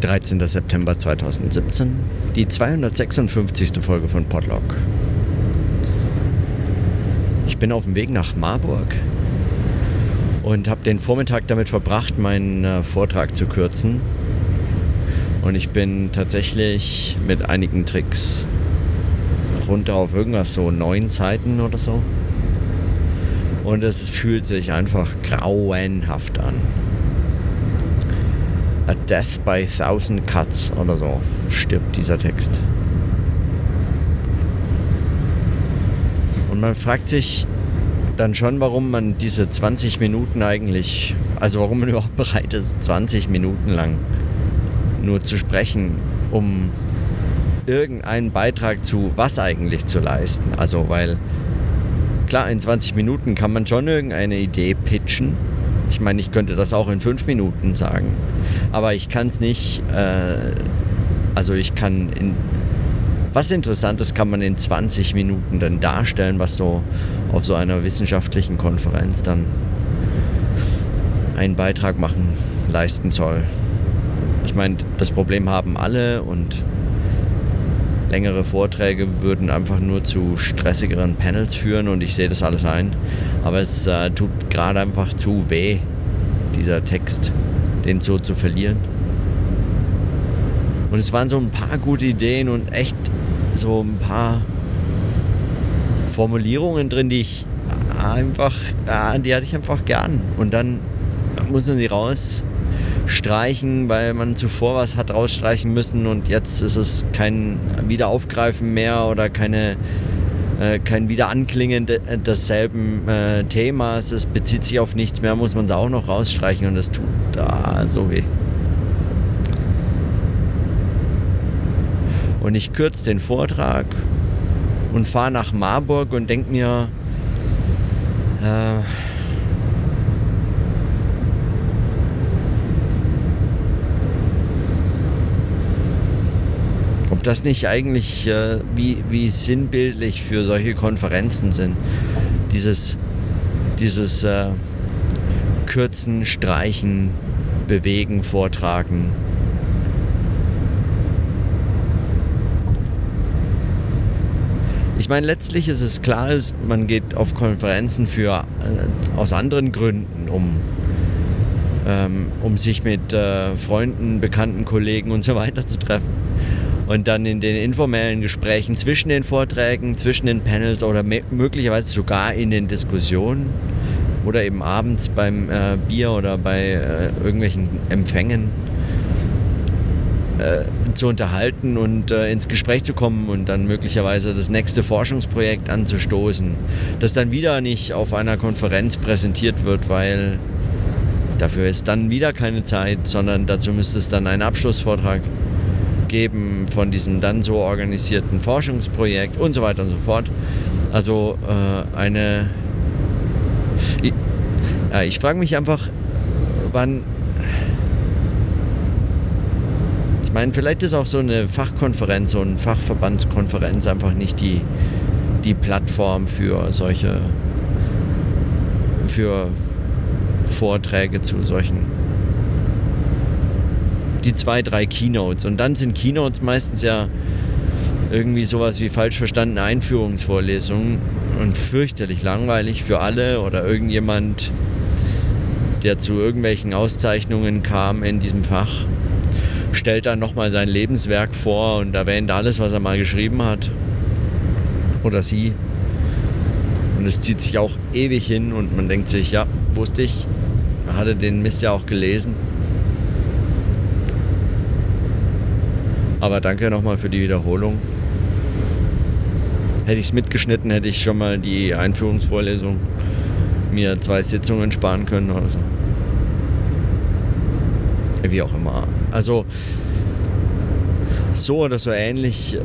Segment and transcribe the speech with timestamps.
[0.00, 0.46] 13.
[0.46, 1.96] September 2017,
[2.34, 3.72] die 256.
[3.80, 4.62] Folge von Podlog.
[7.46, 8.94] Ich bin auf dem Weg nach Marburg
[10.42, 14.00] und habe den Vormittag damit verbracht, meinen äh, Vortrag zu kürzen.
[15.42, 18.46] Und ich bin tatsächlich mit einigen Tricks
[19.66, 22.02] runter auf irgendwas so neun Zeiten oder so.
[23.64, 26.54] Und es fühlt sich einfach grauenhaft an.
[29.08, 32.60] Death by Thousand Cuts oder so stirbt dieser Text.
[36.50, 37.46] Und man fragt sich
[38.16, 43.28] dann schon, warum man diese 20 Minuten eigentlich, also warum man überhaupt bereit ist, 20
[43.28, 43.98] Minuten lang
[45.02, 45.96] nur zu sprechen,
[46.32, 46.70] um
[47.66, 50.54] irgendeinen Beitrag zu was eigentlich zu leisten.
[50.56, 51.18] Also weil
[52.26, 55.34] klar, in 20 Minuten kann man schon irgendeine Idee pitchen.
[55.88, 58.14] Ich meine, ich könnte das auch in 5 Minuten sagen.
[58.72, 60.52] Aber ich kann es nicht, äh,
[61.34, 62.34] also ich kann in,
[63.32, 66.82] was Interessantes kann man in 20 Minuten dann darstellen, was so
[67.32, 69.44] auf so einer wissenschaftlichen Konferenz dann
[71.36, 72.32] einen Beitrag machen,
[72.68, 73.42] leisten soll.
[74.44, 76.64] Ich meine, das Problem haben alle und
[78.10, 82.94] längere Vorträge würden einfach nur zu stressigeren Panels führen und ich sehe das alles ein.
[83.44, 85.78] Aber es äh, tut gerade einfach zu weh,
[86.54, 87.32] dieser Text
[87.84, 88.76] den so zu verlieren.
[90.90, 92.96] Und es waren so ein paar gute Ideen und echt
[93.54, 94.42] so ein paar
[96.06, 97.46] Formulierungen drin, die ich
[98.02, 98.54] einfach,
[99.24, 100.20] die hatte ich einfach gern.
[100.36, 100.80] Und dann
[101.50, 101.86] muss man sie
[103.06, 109.06] rausstreichen, weil man zuvor was hat rausstreichen müssen und jetzt ist es kein Wiederaufgreifen mehr
[109.06, 109.76] oder keine
[110.60, 111.86] äh, kein Wiederanklingen
[112.24, 114.12] desselben äh, Themas.
[114.12, 117.04] Es bezieht sich auf nichts mehr, muss man es auch noch rausstreichen und das tut
[117.32, 118.22] da so weh.
[122.40, 123.86] Und ich kürze den Vortrag
[124.92, 126.88] und fahre nach Marburg und denke mir,
[128.42, 129.15] äh,
[137.26, 141.76] das nicht eigentlich äh, wie, wie sinnbildlich für solche Konferenzen sind?
[142.52, 142.96] Dieses,
[143.80, 144.46] dieses äh,
[145.66, 147.10] Kürzen, Streichen,
[147.66, 149.10] Bewegen, Vortragen.
[154.98, 156.30] Ich meine, letztlich ist es klar,
[156.66, 160.56] man geht auf Konferenzen für, äh, aus anderen Gründen, um,
[161.86, 166.25] ähm, um sich mit äh, Freunden, Bekannten, Kollegen und so weiter zu treffen
[166.86, 172.34] und dann in den informellen Gesprächen zwischen den Vorträgen, zwischen den Panels oder möglicherweise sogar
[172.34, 173.50] in den Diskussionen
[174.24, 178.50] oder eben abends beim äh, Bier oder bei äh, irgendwelchen Empfängen
[180.38, 180.64] äh,
[180.94, 186.52] zu unterhalten und äh, ins Gespräch zu kommen und dann möglicherweise das nächste Forschungsprojekt anzustoßen,
[187.00, 190.38] das dann wieder nicht auf einer Konferenz präsentiert wird, weil
[191.38, 195.20] dafür ist dann wieder keine Zeit, sondern dazu müsste es dann einen Abschlussvortrag
[196.08, 200.30] geben von diesem dann so organisierten Forschungsprojekt und so weiter und so fort.
[200.92, 202.50] Also äh, eine...
[204.02, 204.12] Ich,
[204.92, 205.88] ja, ich frage mich einfach,
[206.72, 207.02] wann...
[210.24, 214.60] Ich meine, vielleicht ist auch so eine Fachkonferenz, so eine Fachverbandskonferenz einfach nicht die,
[215.44, 217.20] die Plattform für solche...
[219.06, 219.48] für
[220.48, 221.95] Vorträge zu solchen
[224.26, 225.44] die zwei, drei Keynotes.
[225.44, 227.08] Und dann sind Keynotes meistens ja
[228.10, 230.98] irgendwie sowas wie falsch verstandene Einführungsvorlesungen
[231.40, 234.52] und fürchterlich langweilig für alle oder irgendjemand,
[235.82, 238.86] der zu irgendwelchen Auszeichnungen kam in diesem Fach,
[239.72, 243.70] stellt dann nochmal sein Lebenswerk vor und erwähnt alles, was er mal geschrieben hat.
[245.02, 245.52] Oder sie.
[246.98, 250.26] Und es zieht sich auch ewig hin und man denkt sich, ja, wusste ich,
[250.88, 252.34] hatte den Mist ja auch gelesen.
[256.26, 257.78] Aber danke nochmal für die Wiederholung.
[259.84, 262.80] Hätte ich es mitgeschnitten, hätte ich schon mal die Einführungsvorlesung
[263.70, 265.60] mir zwei Sitzungen sparen können oder so.
[268.24, 268.88] Wie auch immer.
[269.12, 269.44] Also
[271.32, 272.58] so oder so ähnlich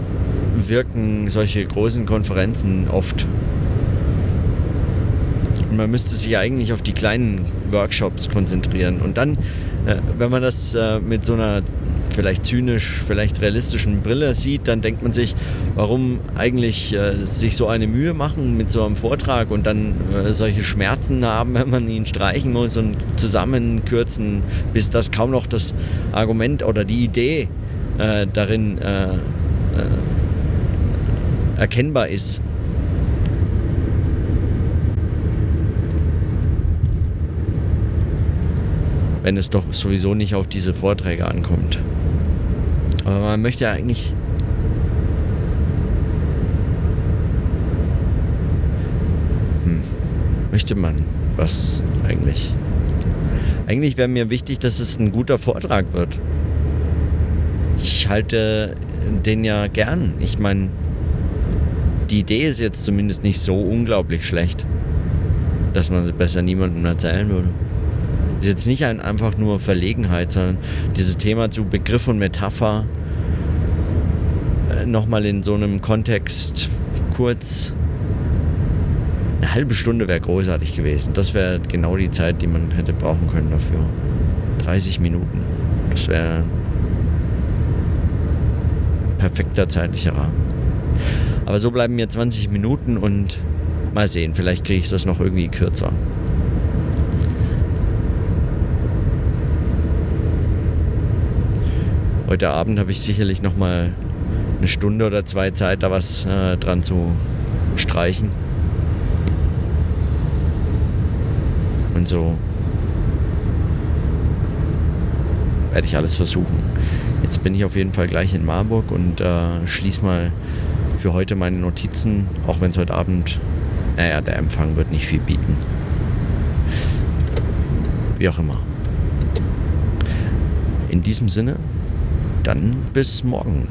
[0.68, 3.28] wirken solche großen Konferenzen oft.
[5.72, 9.00] Und man müsste sich eigentlich auf die kleinen Workshops konzentrieren.
[9.00, 9.38] Und dann,
[9.86, 11.62] äh, wenn man das äh, mit so einer
[12.14, 15.34] vielleicht zynisch, vielleicht realistischen Brille sieht, dann denkt man sich,
[15.76, 20.34] warum eigentlich äh, sich so eine Mühe machen mit so einem Vortrag und dann äh,
[20.34, 25.74] solche Schmerzen haben, wenn man ihn streichen muss und zusammenkürzen, bis das kaum noch das
[26.12, 27.48] Argument oder die Idee
[27.98, 29.08] äh, darin äh,
[31.58, 32.42] erkennbar ist.
[39.24, 41.80] Wenn es doch sowieso nicht auf diese Vorträge ankommt.
[43.04, 44.14] Aber man möchte ja eigentlich
[49.64, 49.82] hm,
[50.52, 50.96] möchte man
[51.36, 52.56] was eigentlich?
[53.68, 56.20] Eigentlich wäre mir wichtig, dass es ein guter Vortrag wird.
[57.78, 58.76] Ich halte
[59.26, 60.14] den ja gern.
[60.20, 60.68] Ich meine,
[62.10, 64.66] die Idee ist jetzt zumindest nicht so unglaublich schlecht,
[65.74, 67.50] dass man sie besser niemandem erzählen würde
[68.42, 70.58] ist jetzt nicht ein, einfach nur Verlegenheit, sondern
[70.98, 72.86] dieses Thema zu Begriff und Metapher
[74.72, 76.70] äh, nochmal in so einem Kontext
[77.16, 77.74] kurz.
[79.42, 81.14] Eine halbe Stunde wäre großartig gewesen.
[81.14, 83.80] Das wäre genau die Zeit, die man hätte brauchen können dafür.
[84.64, 85.42] 30 Minuten.
[85.90, 86.44] Das wäre
[89.18, 90.34] perfekter zeitlicher Rahmen.
[91.46, 93.40] Aber so bleiben mir 20 Minuten und
[93.94, 95.92] mal sehen, vielleicht kriege ich das noch irgendwie kürzer.
[102.32, 103.92] Heute Abend habe ich sicherlich noch mal
[104.58, 107.12] eine Stunde oder zwei Zeit, da was äh, dran zu
[107.76, 108.30] streichen.
[111.94, 112.38] Und so
[115.74, 116.64] werde ich alles versuchen.
[117.22, 120.32] Jetzt bin ich auf jeden Fall gleich in Marburg und äh, schließe mal
[121.00, 123.42] für heute meine Notizen, auch wenn es heute Abend,
[123.98, 125.58] naja, der Empfang wird nicht viel bieten.
[128.18, 128.62] Wie auch immer.
[130.88, 131.58] In diesem Sinne,
[132.52, 133.66] dann bis morgen.